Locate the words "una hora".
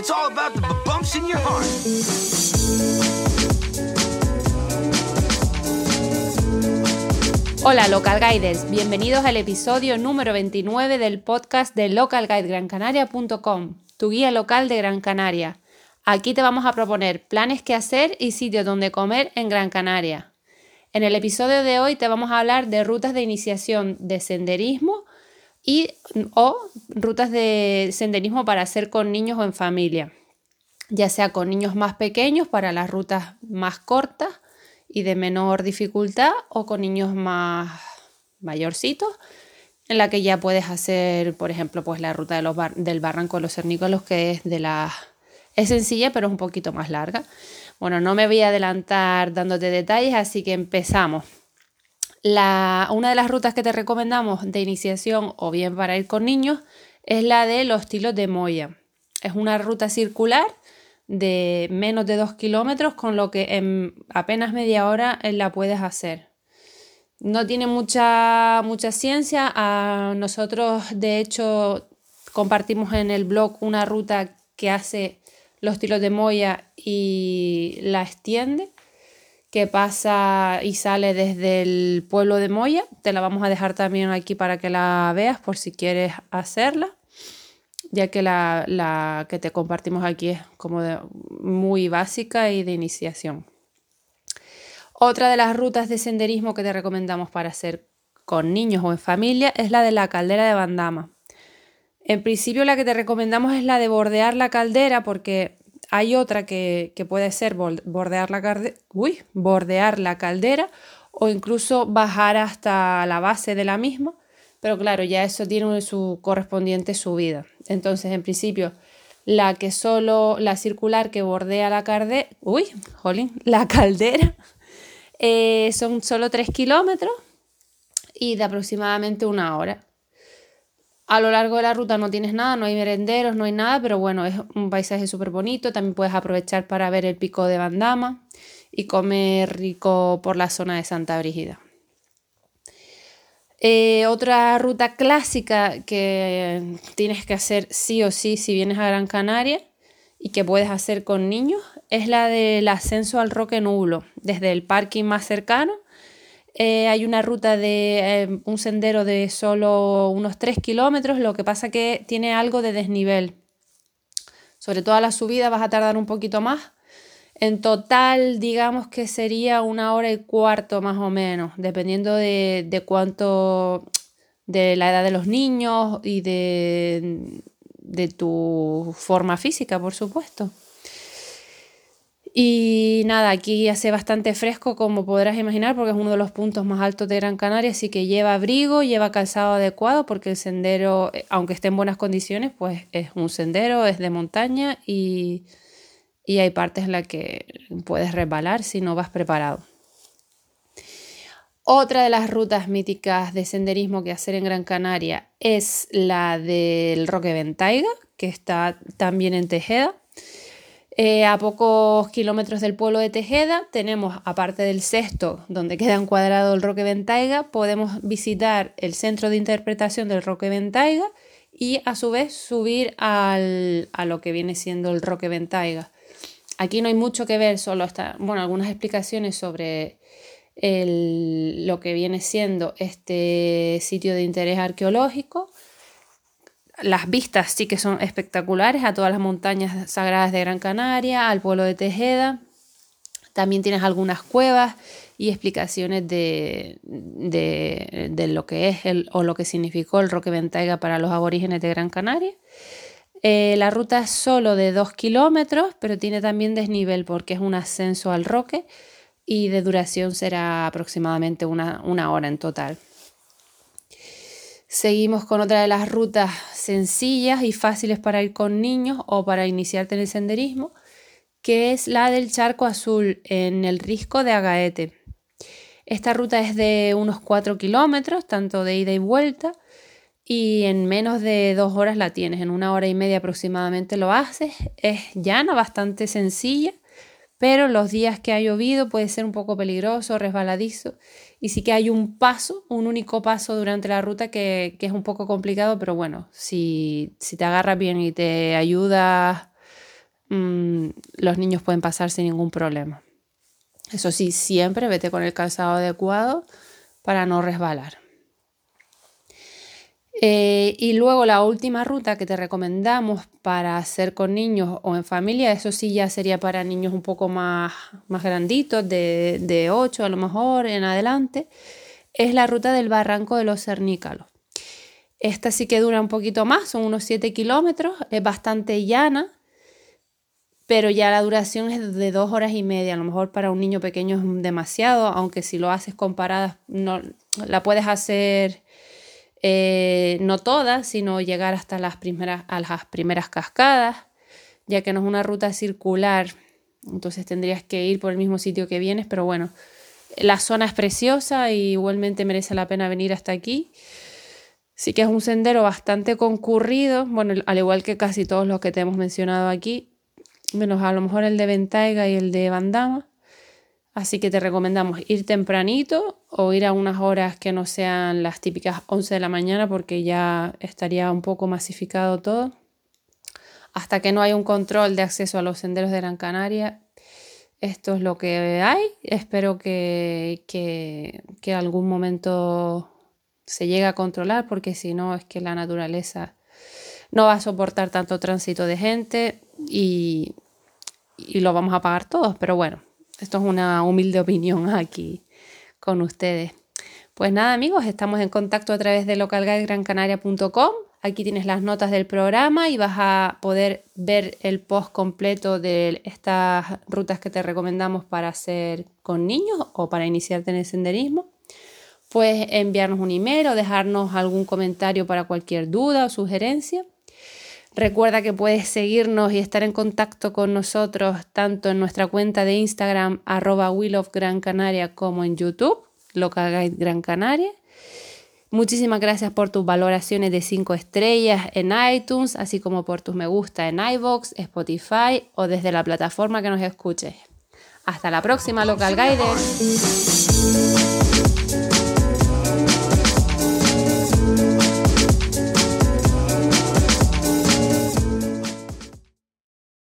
129.26-129.84, 169.62-170.12, 261.84-262.28, 282.50-282.86